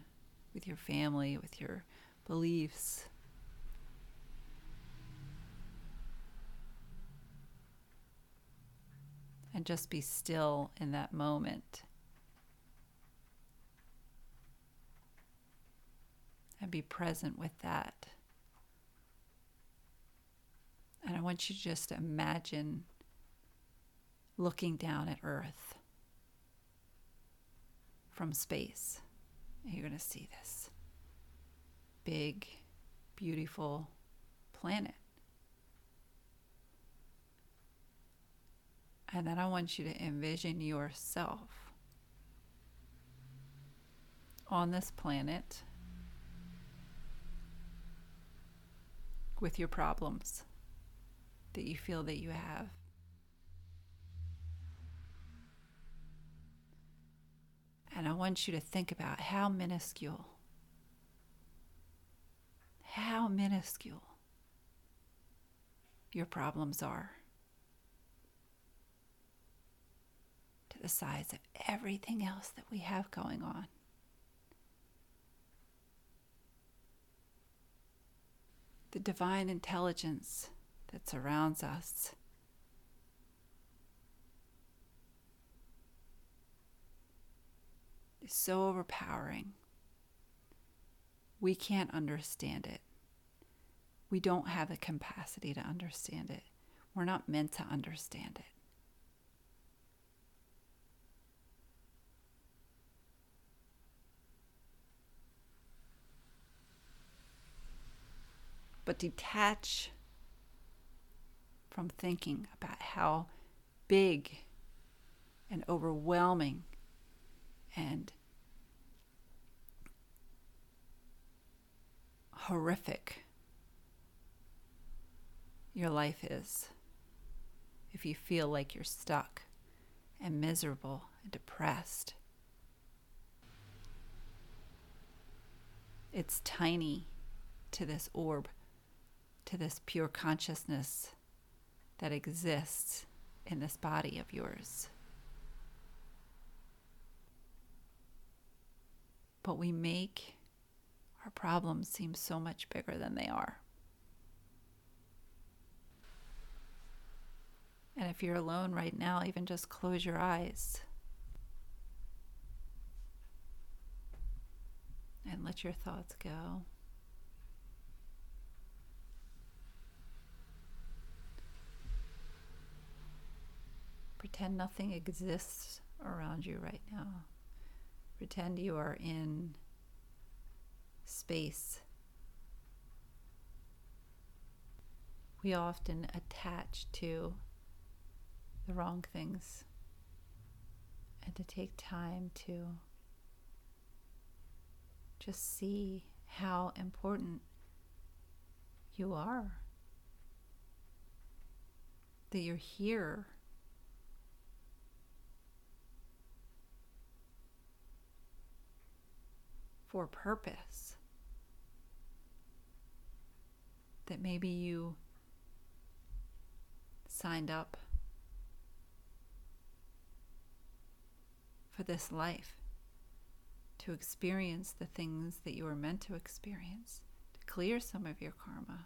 with 0.53 0.67
your 0.67 0.75
family, 0.75 1.37
with 1.37 1.61
your 1.61 1.85
beliefs. 2.27 3.05
And 9.53 9.65
just 9.65 9.89
be 9.89 10.01
still 10.01 10.71
in 10.77 10.91
that 10.91 11.13
moment. 11.13 11.83
And 16.61 16.69
be 16.69 16.81
present 16.81 17.39
with 17.39 17.57
that. 17.61 18.07
And 21.05 21.15
I 21.15 21.21
want 21.21 21.49
you 21.49 21.55
to 21.55 21.61
just 21.61 21.91
imagine 21.91 22.83
looking 24.37 24.75
down 24.75 25.07
at 25.07 25.19
Earth 25.23 25.75
from 28.09 28.33
space. 28.33 28.99
And 29.63 29.73
you're 29.73 29.87
going 29.87 29.97
to 29.97 30.03
see 30.03 30.27
this 30.39 30.69
big, 32.03 32.45
beautiful 33.15 33.87
planet. 34.53 34.95
And 39.13 39.25
then 39.25 39.39
I 39.39 39.47
want 39.47 39.79
you 39.79 39.85
to 39.85 40.03
envision 40.03 40.61
yourself 40.61 41.71
on 44.49 44.71
this 44.71 44.91
planet 44.95 45.63
with 49.41 49.60
your 49.60 49.67
problems 49.67 50.43
that 51.53 51.63
you 51.63 51.77
feel 51.77 52.03
that 52.03 52.17
you 52.17 52.29
have. 52.29 52.67
And 57.96 58.08
I 58.08 58.13
want 58.13 58.48
you 58.48 58.53
to 58.53 58.60
think 58.60 58.91
about 58.91 59.19
how 59.19 59.50
minuscule, 59.50 60.25
how 62.84 63.27
minuscule 63.27 64.03
your 66.13 66.25
problems 66.25 66.81
are 66.81 67.12
to 70.69 70.79
the 70.79 70.88
size 70.88 71.34
of 71.34 71.39
everything 71.67 72.24
else 72.24 72.50
that 72.55 72.65
we 72.72 72.79
have 72.79 73.12
going 73.12 73.43
on. 73.43 73.67
The 78.91 79.00
divine 79.00 79.50
intelligence 79.50 80.50
that 80.91 81.08
surrounds 81.08 81.63
us. 81.63 82.15
is 88.22 88.34
so 88.34 88.67
overpowering. 88.67 89.53
We 91.39 91.55
can't 91.55 91.93
understand 91.93 92.67
it. 92.67 92.81
We 94.10 94.19
don't 94.19 94.48
have 94.48 94.69
the 94.69 94.77
capacity 94.77 95.53
to 95.53 95.62
understand 95.62 96.29
it. 96.29 96.43
We're 96.93 97.05
not 97.05 97.29
meant 97.29 97.53
to 97.53 97.63
understand 97.63 98.39
it. 98.39 98.58
But 108.89 108.98
detach 108.98 109.91
from 111.69 111.89
thinking 111.89 112.48
about 112.60 112.81
how 112.81 113.27
big 113.88 114.39
and 115.51 115.63
overwhelming 115.69 116.63
and 117.75 118.12
horrific 122.31 123.27
your 125.75 125.91
life 125.91 126.24
is 126.24 126.69
if 127.93 128.08
you 128.08 128.15
feel 128.15 128.48
like 128.48 128.74
you're 128.74 128.84
stuck 128.84 129.43
and 130.19 130.41
miserable 130.41 131.03
and 131.22 131.31
depressed. 131.31 132.15
It's 136.12 136.39
tiny 136.43 137.05
to 137.69 137.86
this 137.86 138.10
orb, 138.13 138.50
to 139.49 139.57
this 139.57 139.81
pure 139.87 140.07
consciousness 140.07 141.09
that 141.97 142.11
exists 142.11 143.07
in 143.47 143.59
this 143.59 143.77
body 143.77 144.19
of 144.19 144.31
yours. 144.31 144.89
But 149.41 149.57
we 149.57 149.71
make 149.71 150.35
our 151.25 151.31
problems 151.31 151.89
seem 151.89 152.13
so 152.13 152.39
much 152.39 152.69
bigger 152.69 152.95
than 152.95 153.15
they 153.15 153.27
are. 153.27 153.57
And 157.97 158.09
if 158.09 158.21
you're 158.21 158.35
alone 158.35 158.71
right 158.73 158.97
now, 158.97 159.23
even 159.25 159.47
just 159.47 159.67
close 159.67 160.05
your 160.05 160.19
eyes 160.19 160.81
and 165.29 165.43
let 165.43 165.63
your 165.63 165.73
thoughts 165.73 166.15
go. 166.23 166.61
Pretend 174.31 174.57
nothing 174.57 174.91
exists 174.91 175.81
around 176.05 176.45
you 176.45 176.59
right 176.62 176.81
now. 176.91 177.24
Pretend 178.19 178.59
you 178.59 178.77
are 178.77 178.95
in 179.00 179.55
space. 181.03 181.79
We 185.41 185.55
often 185.55 186.05
attach 186.13 186.86
to 186.93 187.33
the 188.67 188.74
wrong 188.74 189.03
things 189.12 189.63
and 191.25 191.36
to 191.36 191.43
take 191.43 191.71
time 191.75 192.29
to 192.45 192.67
just 195.17 195.57
see 195.57 196.03
how 196.27 196.71
important 196.75 197.41
you 198.95 199.13
are. 199.13 199.53
That 202.29 202.39
you're 202.39 202.55
here. 202.55 203.25
For 209.89 210.05
purpose. 210.05 210.96
That 214.05 214.22
maybe 214.22 214.48
you 214.48 214.96
signed 217.08 217.50
up 217.51 217.75
for 221.72 221.84
this 221.84 222.12
life 222.12 222.55
to 223.79 223.93
experience 223.93 224.75
the 224.77 224.86
things 224.86 225.39
that 225.43 225.55
you 225.55 225.63
were 225.63 225.75
meant 225.75 226.01
to 226.01 226.13
experience, 226.15 227.01
to 227.34 227.46
clear 227.46 227.79
some 227.79 228.05
of 228.05 228.22
your 228.22 228.34
karma. 228.34 228.86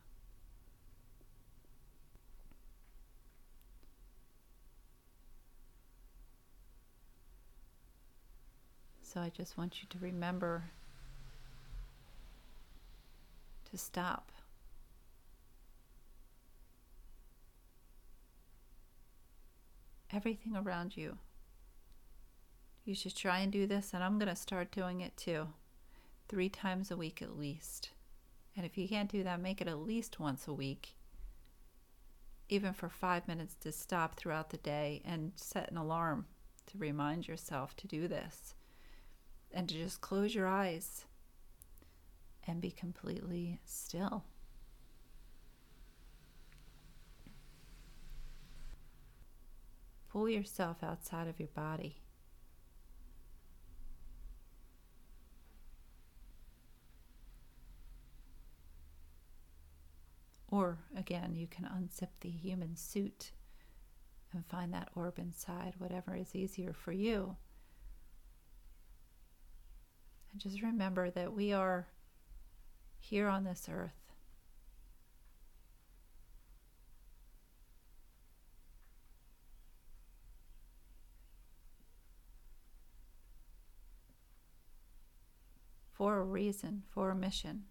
So 9.02 9.20
I 9.20 9.30
just 9.30 9.58
want 9.58 9.82
you 9.82 9.88
to 9.90 10.00
remember 10.00 10.72
to 13.74 13.78
stop. 13.78 14.32
Everything 20.12 20.56
around 20.56 20.96
you 20.96 21.18
you 22.86 22.96
should 22.96 23.16
try 23.16 23.40
and 23.40 23.52
do 23.52 23.66
this, 23.66 23.94
and 23.94 24.04
I'm 24.04 24.20
going 24.20 24.30
to 24.30 24.36
start 24.36 24.72
doing 24.72 25.02
it 25.02 25.16
too. 25.16 25.48
Three 26.28 26.50
times 26.50 26.92
a 26.92 26.98
week 26.98 27.22
at 27.22 27.38
least. 27.38 27.92
And 28.56 28.66
if 28.66 28.78
you 28.78 28.88
can't 28.88 29.12
do 29.12 29.24
that, 29.24 29.40
make 29.40 29.62
it 29.62 29.68
at 29.68 29.80
least 29.80 30.20
once 30.20 30.48
a 30.48 30.54
week. 30.54 30.96
Even 32.50 32.74
for 32.74 32.90
five 32.90 33.28
minutes 33.28 33.56
to 33.62 33.72
stop 33.72 34.16
throughout 34.16 34.50
the 34.50 34.58
day 34.58 35.02
and 35.06 35.32
set 35.36 35.72
an 35.72 35.78
alarm 35.78 36.26
to 36.68 36.78
remind 36.78 37.28
yourself 37.28 37.76
to 37.78 37.88
do 37.88 38.08
this. 38.08 38.54
And 39.52 39.70
to 39.70 39.76
just 39.76 40.02
close 40.02 40.36
your 40.36 40.48
eyes 40.48 41.06
and 42.48 42.62
be 42.62 42.72
completely 42.72 43.60
still. 43.66 44.24
Pull 50.10 50.30
yourself 50.30 50.78
outside 50.84 51.28
of 51.28 51.40
your 51.40 51.50
body. 51.50 51.98
Or 60.50 60.78
again, 60.96 61.34
you 61.36 61.48
can 61.48 61.66
unzip 61.66 62.10
the 62.22 62.30
human 62.30 62.76
suit 62.76 63.32
and 64.32 64.46
find 64.46 64.72
that 64.74 64.90
orb 64.94 65.18
inside, 65.18 65.74
whatever 65.80 66.16
is 66.16 66.36
easier 66.36 66.74
for 66.74 66.92
you. 66.92 67.36
And 70.32 70.40
just 70.40 70.62
remember 70.62 71.10
that 71.10 71.34
we 71.34 71.54
are 71.54 71.88
here 73.04 73.28
on 73.28 73.44
this 73.44 73.68
earth. 73.70 73.92
For 85.92 86.18
a 86.18 86.24
reason, 86.24 86.84
for 86.90 87.12
a 87.12 87.16
mission. 87.16 87.66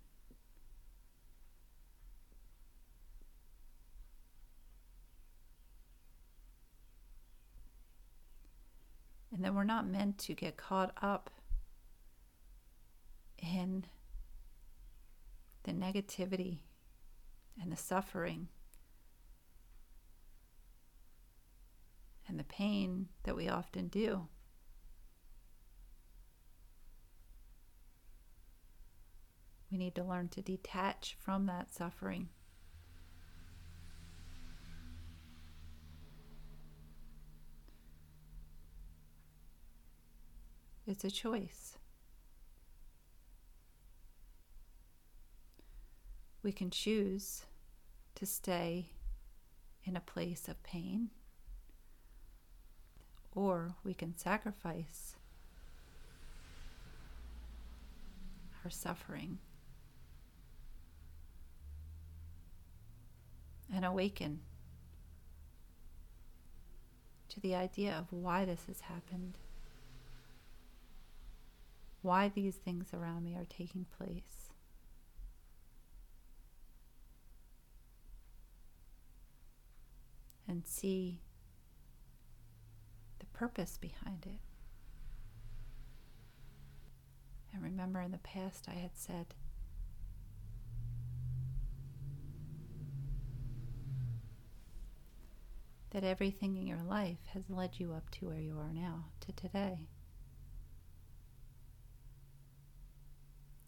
and 9.35 9.43
then 9.43 9.55
we're 9.55 9.65
not 9.65 9.89
meant 9.89 10.19
to 10.19 10.35
get 10.35 10.57
caught 10.57 10.93
up 11.01 11.31
in 13.39 13.85
the 15.65 15.73
negativity 15.73 16.59
and 17.61 17.71
the 17.71 17.77
suffering 17.77 18.49
and 22.29 22.39
the 22.39 22.45
pain 22.45 23.09
that 23.25 23.37
we 23.37 23.49
often 23.49 23.89
do. 23.89 24.29
We 29.71 29.79
need 29.79 29.95
to 29.95 30.05
learn 30.05 30.29
to 30.31 30.43
detach 30.43 31.17
from 31.19 31.47
that 31.47 31.73
suffering. 31.73 32.29
It's 40.87 41.05
a 41.05 41.11
choice. 41.11 41.79
We 46.43 46.53
can 46.53 46.71
choose 46.71 47.43
to 48.17 48.27
stay 48.27 48.87
in 49.85 49.97
a 49.97 50.01
place 50.01 50.49
of 50.49 50.63
pain, 50.63 51.11
or 53.35 53.75
we 53.85 53.95
can 53.95 54.17
sacrifice 54.17 55.15
our 58.65 58.71
suffering 58.71 59.39
and 63.75 63.85
awaken 63.85 64.41
to 67.29 67.41
the 67.41 67.55
idea 67.55 67.95
of 67.97 68.13
why 68.13 68.45
this 68.45 68.67
has 68.67 68.81
happened 68.83 69.39
why 72.03 72.29
these 72.29 72.57
things 72.57 72.93
around 72.93 73.25
me 73.25 73.35
are 73.37 73.47
taking 73.49 73.87
place. 73.97 74.42
And 80.63 80.69
see 80.69 81.21
the 83.19 83.27
purpose 83.27 83.79
behind 83.79 84.25
it. 84.27 84.39
And 87.53 87.65
remember, 87.65 88.01
in 88.01 88.13
the 88.13 88.19
past, 88.19 88.69
I 88.69 88.75
had 88.79 88.97
said, 88.97 89.35
that 95.91 96.05
everything 96.05 96.57
in 96.57 96.69
your 96.69 96.85
life 96.85 97.27
has 97.35 97.43
led 97.51 97.81
you 97.81 97.93
up 97.93 98.09
to 98.11 98.29
where 98.29 98.39
you 98.39 98.57
are 98.57 98.73
now, 98.73 99.07
to 99.23 99.33
today. 99.33 99.89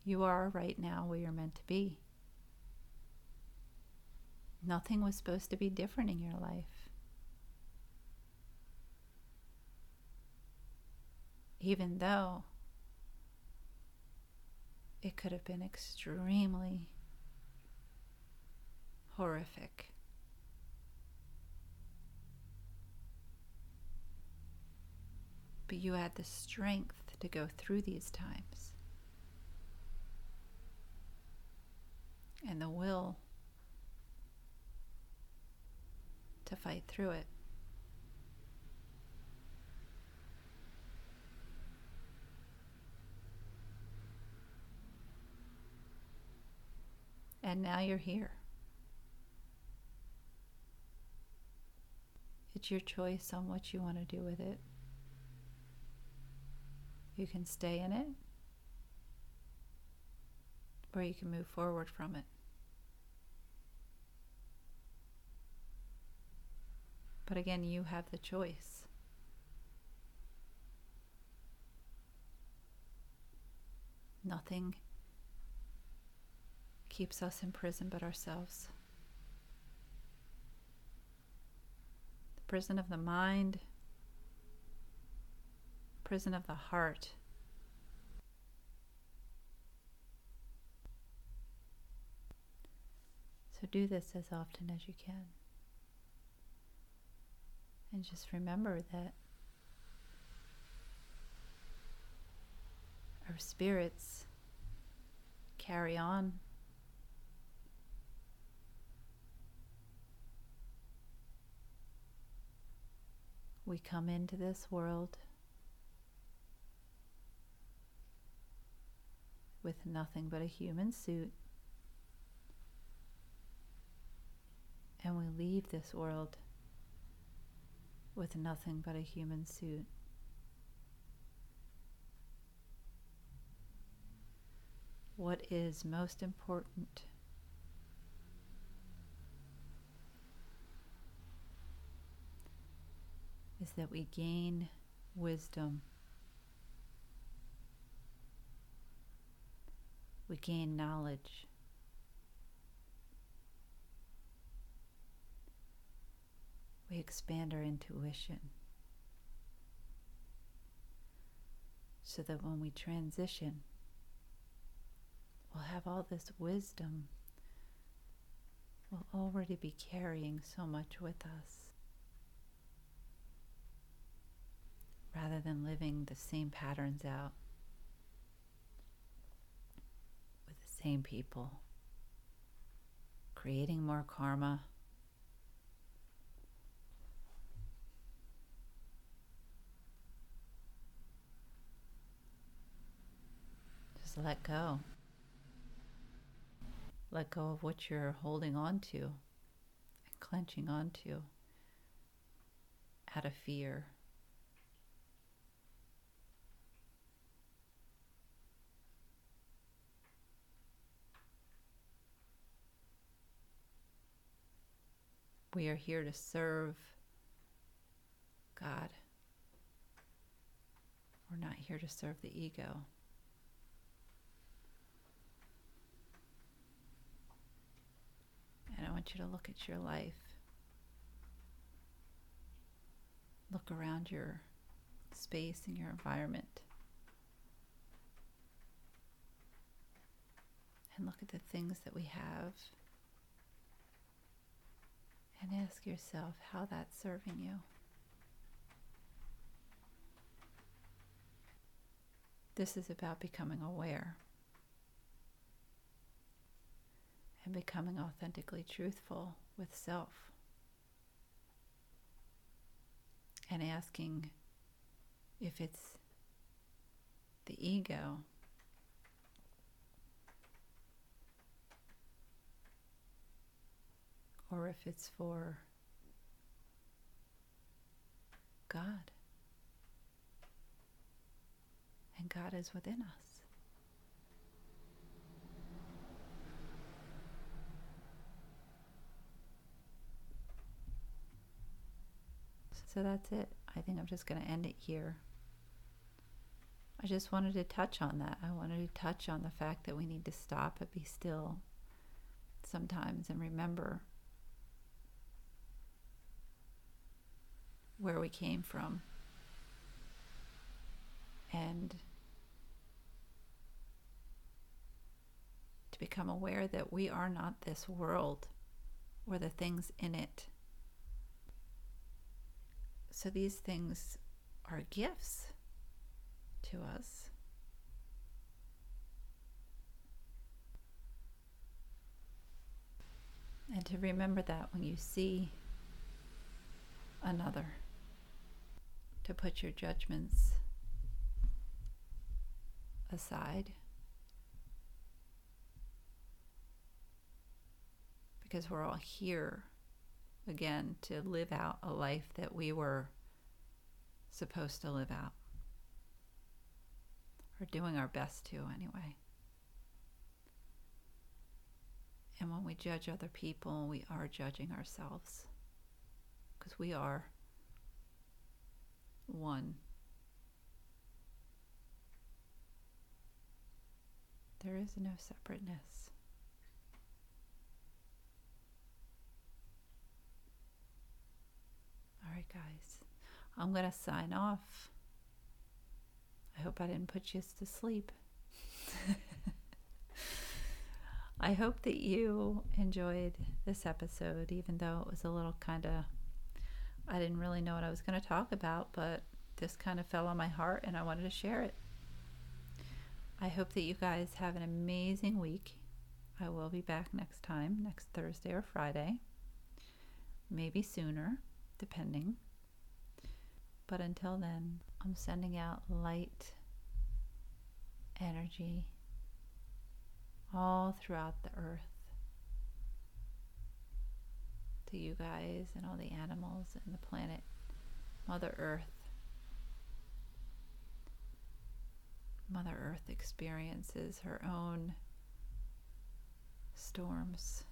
You 0.04 0.22
are 0.22 0.50
right 0.50 0.78
now 0.78 1.06
where 1.08 1.18
you're 1.18 1.32
meant 1.32 1.56
to 1.56 1.66
be. 1.66 1.98
Nothing 4.64 5.02
was 5.02 5.16
supposed 5.16 5.50
to 5.50 5.56
be 5.56 5.70
different 5.70 6.08
in 6.08 6.22
your 6.22 6.38
life. 6.40 6.73
Even 11.64 11.98
though 11.98 12.44
it 15.02 15.16
could 15.16 15.32
have 15.32 15.44
been 15.44 15.62
extremely 15.62 16.88
horrific. 19.16 19.90
But 25.66 25.78
you 25.78 25.94
had 25.94 26.14
the 26.16 26.24
strength 26.24 27.16
to 27.20 27.28
go 27.28 27.48
through 27.56 27.82
these 27.82 28.10
times. 28.10 28.74
and 32.48 32.60
the 32.60 32.68
will 32.68 33.16
to 36.44 36.56
fight 36.56 36.84
through 36.86 37.10
it. 37.10 37.26
And 47.46 47.60
now 47.60 47.80
you're 47.80 47.98
here. 47.98 48.30
It's 52.56 52.70
your 52.70 52.80
choice 52.80 53.32
on 53.34 53.48
what 53.48 53.74
you 53.74 53.82
want 53.82 53.98
to 53.98 54.16
do 54.16 54.22
with 54.22 54.40
it. 54.40 54.58
You 57.16 57.26
can 57.26 57.44
stay 57.44 57.80
in 57.80 57.92
it, 57.92 58.06
or 60.94 61.02
you 61.02 61.12
can 61.12 61.30
move 61.30 61.46
forward 61.46 61.90
from 61.90 62.16
it. 62.16 62.24
But 67.26 67.36
again, 67.36 67.62
you 67.62 67.82
have 67.82 68.10
the 68.10 68.18
choice. 68.18 68.84
Nothing 74.24 74.74
keeps 76.94 77.22
us 77.22 77.42
in 77.42 77.50
prison 77.50 77.88
but 77.90 78.04
ourselves. 78.04 78.68
The 82.36 82.42
prison 82.46 82.78
of 82.78 82.88
the 82.88 82.96
mind, 82.96 83.58
prison 86.04 86.34
of 86.34 86.46
the 86.46 86.54
heart. 86.54 87.08
So 93.60 93.66
do 93.72 93.88
this 93.88 94.12
as 94.16 94.26
often 94.30 94.70
as 94.72 94.86
you 94.86 94.94
can. 95.04 95.24
And 97.92 98.04
just 98.04 98.32
remember 98.32 98.82
that 98.92 99.14
our 103.28 103.38
spirits 103.38 104.26
carry 105.58 105.96
on. 105.96 106.34
We 113.66 113.78
come 113.78 114.08
into 114.08 114.36
this 114.36 114.66
world 114.70 115.16
with 119.62 119.86
nothing 119.86 120.28
but 120.28 120.42
a 120.42 120.46
human 120.46 120.92
suit, 120.92 121.32
and 125.02 125.16
we 125.16 125.28
leave 125.30 125.70
this 125.70 125.94
world 125.94 126.36
with 128.14 128.36
nothing 128.36 128.82
but 128.84 128.94
a 128.94 129.00
human 129.00 129.46
suit. 129.46 129.86
What 135.16 135.46
is 135.50 135.84
most 135.84 136.22
important 136.22 137.04
is 143.64 143.72
that 143.72 143.90
we 143.90 144.06
gain 144.14 144.68
wisdom. 145.16 145.80
We 150.28 150.36
gain 150.36 150.76
knowledge. 150.76 151.48
we 156.94 157.00
expand 157.00 157.52
our 157.52 157.62
intuition 157.62 158.38
so 162.04 162.22
that 162.22 162.44
when 162.44 162.60
we 162.60 162.70
transition, 162.70 163.62
we'll 165.52 165.64
have 165.64 165.88
all 165.88 166.06
this 166.08 166.30
wisdom. 166.38 167.08
We'll 168.90 169.06
already 169.12 169.56
be 169.56 169.74
carrying 169.90 170.40
so 170.56 170.66
much 170.66 171.00
with 171.00 171.24
us. 171.24 171.63
Rather 175.14 175.40
than 175.40 175.64
living 175.64 176.06
the 176.06 176.16
same 176.16 176.50
patterns 176.50 177.04
out 177.04 177.32
with 180.48 180.60
the 180.60 180.82
same 180.82 181.02
people, 181.02 181.60
creating 183.34 183.82
more 183.82 184.04
karma 184.06 184.60
Just 194.14 194.24
let 194.24 194.42
go. 194.44 194.78
Let 197.10 197.30
go 197.30 197.50
of 197.50 197.62
what 197.62 197.90
you're 197.90 198.14
holding 198.22 198.54
on 198.54 198.78
to 198.92 198.98
and 198.98 200.20
clenching 200.20 200.68
onto 200.68 201.22
out 203.16 203.24
of 203.24 203.32
fear. 203.32 203.86
We 215.54 215.68
are 215.68 215.76
here 215.76 216.02
to 216.02 216.12
serve 216.12 216.74
God. 218.60 218.88
We're 221.30 221.36
not 221.36 221.54
here 221.54 221.78
to 221.78 221.88
serve 221.88 222.16
the 222.22 222.32
ego. 222.34 222.80
And 228.76 228.86
I 228.86 228.90
want 228.90 229.12
you 229.14 229.24
to 229.24 229.30
look 229.30 229.48
at 229.48 229.68
your 229.68 229.78
life. 229.78 230.12
Look 233.52 233.70
around 233.70 234.10
your 234.10 234.40
space 235.12 235.62
and 235.68 235.76
your 235.78 235.90
environment. 235.90 236.60
And 240.96 241.06
look 241.06 241.16
at 241.22 241.28
the 241.28 241.38
things 241.52 241.78
that 241.84 241.94
we 241.94 242.02
have. 242.02 242.54
And 245.50 245.62
ask 245.62 245.86
yourself 245.86 246.34
how 246.52 246.66
that's 246.70 246.98
serving 246.98 247.38
you. 247.40 247.60
This 252.54 252.76
is 252.76 252.88
about 252.88 253.20
becoming 253.20 253.60
aware. 253.60 254.16
and 257.44 257.52
becoming 257.52 257.98
authentically 257.98 258.64
truthful 258.68 259.36
with 259.58 259.74
self. 259.74 260.30
And 263.50 263.62
asking 263.62 264.30
if 265.40 265.60
it's 265.60 265.98
the 267.46 267.56
ego 267.58 268.20
or 274.54 274.68
if 274.68 274.86
it's 274.86 275.10
for 275.18 275.58
God. 278.68 279.10
And 282.18 282.28
God 282.28 282.54
is 282.54 282.72
within 282.72 283.02
us. 283.02 283.40
So 292.86 293.02
that's 293.02 293.32
it. 293.32 293.48
I 293.76 293.80
think 293.80 293.98
I'm 293.98 294.06
just 294.06 294.26
going 294.26 294.40
to 294.40 294.48
end 294.48 294.66
it 294.66 294.76
here. 294.78 295.16
I 297.02 297.08
just 297.08 297.32
wanted 297.32 297.54
to 297.54 297.64
touch 297.64 298.00
on 298.00 298.20
that. 298.20 298.38
I 298.40 298.52
wanted 298.52 298.78
to 298.78 299.00
touch 299.00 299.28
on 299.28 299.42
the 299.42 299.50
fact 299.50 299.84
that 299.86 299.96
we 299.96 300.06
need 300.06 300.24
to 300.26 300.32
stop 300.32 300.78
and 300.80 300.92
be 300.92 301.02
still 301.02 301.58
sometimes 302.62 303.28
and 303.28 303.40
remember 303.40 304.00
where 307.98 308.20
we 308.20 308.28
came 308.28 308.62
from. 308.62 309.02
And 311.52 311.94
to 315.92 315.98
become 315.98 316.28
aware 316.28 316.66
that 316.66 316.92
we 316.92 317.08
are 317.08 317.28
not 317.28 317.60
this 317.60 317.88
world 317.88 318.48
or 319.30 319.38
the 319.38 319.48
things 319.48 319.92
in 319.98 320.14
it. 320.14 320.46
So 323.10 323.30
these 323.30 323.54
things 323.54 324.18
are 324.68 324.82
gifts 324.90 325.46
to 326.70 326.78
us. 326.96 327.30
And 333.72 333.84
to 333.86 333.98
remember 333.98 334.42
that 334.42 334.68
when 334.72 334.82
you 334.82 334.96
see 334.96 335.52
another, 337.22 337.66
to 339.24 339.34
put 339.34 339.62
your 339.62 339.72
judgments 339.72 340.52
aside. 343.12 343.72
Because 348.42 348.70
we're 348.70 348.84
all 348.84 349.00
here 349.02 349.64
again 350.48 350.96
to 351.02 351.22
live 351.22 351.52
out 351.52 351.78
a 351.82 351.90
life 351.90 352.28
that 352.34 352.54
we 352.54 352.70
were 352.72 353.08
supposed 354.30 354.82
to 354.82 354.90
live 354.90 355.10
out. 355.10 355.32
Or 357.60 357.66
doing 357.66 357.96
our 357.96 358.08
best 358.08 358.44
to, 358.46 358.56
anyway. 358.74 359.16
And 362.40 362.50
when 362.50 362.64
we 362.64 362.74
judge 362.74 363.08
other 363.08 363.28
people, 363.32 363.86
we 363.86 364.04
are 364.10 364.28
judging 364.28 364.70
ourselves. 364.76 365.46
Because 366.58 366.78
we 366.78 366.92
are 366.92 367.24
one. 369.26 369.74
There 374.64 374.76
is 374.76 374.94
no 374.96 375.10
separateness. 375.18 376.10
All 382.24 382.30
right, 382.34 382.46
guys. 382.52 383.04
I'm 383.58 383.72
going 383.72 383.84
to 383.84 383.92
sign 383.96 384.32
off. 384.32 384.90
I 386.58 386.62
hope 386.62 386.80
I 386.80 386.86
didn't 386.86 387.08
put 387.08 387.34
you 387.34 387.42
to 387.58 387.66
sleep. 387.66 388.10
I 391.40 391.52
hope 391.52 391.82
that 391.82 391.96
you 391.96 392.62
enjoyed 392.78 393.34
this 393.66 393.84
episode, 393.84 394.50
even 394.50 394.78
though 394.78 395.02
it 395.04 395.10
was 395.10 395.24
a 395.24 395.30
little 395.30 395.56
kind 395.60 395.84
of, 395.84 396.04
I 397.08 397.18
didn't 397.18 397.38
really 397.38 397.60
know 397.60 397.74
what 397.74 397.84
I 397.84 397.90
was 397.90 398.00
going 398.00 398.20
to 398.20 398.26
talk 398.26 398.52
about, 398.52 398.88
but 398.92 399.22
this 399.56 399.76
kind 399.76 400.00
of 400.00 400.06
fell 400.06 400.26
on 400.26 400.36
my 400.36 400.48
heart 400.48 400.84
and 400.86 400.96
I 400.96 401.02
wanted 401.02 401.22
to 401.22 401.30
share 401.30 401.62
it. 401.62 401.74
I 403.40 403.48
hope 403.48 403.72
that 403.74 403.82
you 403.82 403.94
guys 403.94 404.34
have 404.34 404.56
an 404.56 404.62
amazing 404.62 405.38
week. 405.38 405.74
I 406.40 406.48
will 406.48 406.68
be 406.68 406.80
back 406.80 407.12
next 407.12 407.42
time, 407.42 407.78
next 407.82 408.08
Thursday 408.14 408.52
or 408.52 408.62
Friday, 408.62 409.16
maybe 410.50 410.82
sooner, 410.82 411.38
depending. 411.78 412.36
But 413.86 414.00
until 414.00 414.38
then, 414.38 414.80
I'm 415.04 415.14
sending 415.14 415.56
out 415.56 415.82
light 415.88 416.52
energy 418.20 418.86
all 420.52 420.96
throughout 421.00 421.42
the 421.42 421.50
earth 421.56 421.93
to 424.94 425.00
you 425.00 425.16
guys 425.18 425.66
and 425.74 425.84
all 425.84 425.96
the 425.96 426.12
animals 426.12 426.66
and 426.84 426.94
the 426.94 427.06
planet, 427.06 427.40
Mother 428.28 428.54
Earth. 428.58 428.92
Mother 432.48 432.76
Earth 432.80 433.02
experiences 433.08 434.20
her 434.24 434.40
own 434.44 434.94
storms 436.76 437.64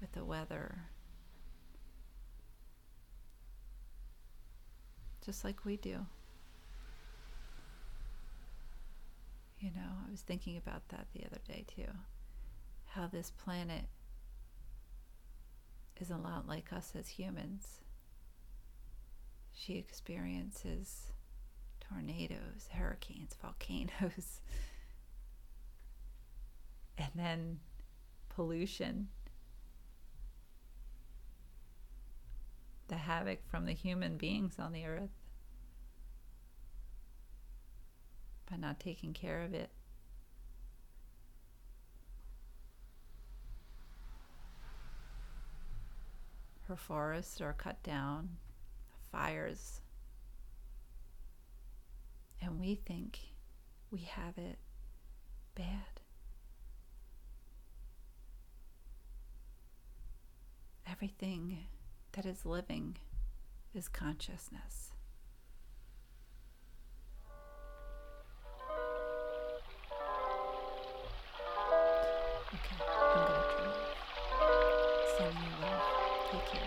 with 0.00 0.10
the 0.10 0.24
weather, 0.24 0.76
just 5.24 5.44
like 5.44 5.64
we 5.64 5.76
do. 5.76 6.04
You 9.60 9.70
know, 9.70 9.92
I 10.06 10.10
was 10.10 10.22
thinking 10.22 10.56
about 10.56 10.88
that 10.88 11.06
the 11.14 11.24
other 11.24 11.38
day 11.46 11.64
too. 11.76 11.90
How 12.86 13.06
this 13.06 13.30
planet 13.30 13.84
is 16.00 16.10
a 16.10 16.16
lot 16.16 16.48
like 16.48 16.72
us 16.72 16.92
as 16.98 17.08
humans. 17.08 17.80
She 19.52 19.74
experiences 19.74 21.12
tornadoes, 21.80 22.68
hurricanes, 22.72 23.34
volcanoes, 23.40 24.40
and 26.98 27.10
then 27.14 27.60
pollution. 28.28 29.08
The 32.88 32.96
havoc 32.96 33.44
from 33.48 33.66
the 33.66 33.72
human 33.72 34.16
beings 34.16 34.58
on 34.58 34.72
the 34.72 34.84
earth. 34.84 35.10
by 38.50 38.56
not 38.56 38.80
taking 38.80 39.12
care 39.12 39.42
of 39.42 39.54
it. 39.54 39.70
Her 46.68 46.76
forests 46.76 47.40
are 47.40 47.52
cut 47.52 47.80
down, 47.84 48.28
fires. 49.12 49.80
And 52.42 52.58
we 52.58 52.74
think 52.74 53.20
we 53.90 54.00
have 54.00 54.36
it 54.36 54.58
bad. 55.54 56.00
Everything 60.90 61.66
that 62.12 62.26
is 62.26 62.44
living 62.44 62.96
is 63.72 63.86
consciousness. 63.86 64.92
Okay, 72.48 72.76
I'm 72.80 73.26
going 73.26 73.26
to 73.26 73.76
send 75.16 75.34
you. 75.34 75.55
Take 76.36 76.44
care. 76.52 76.65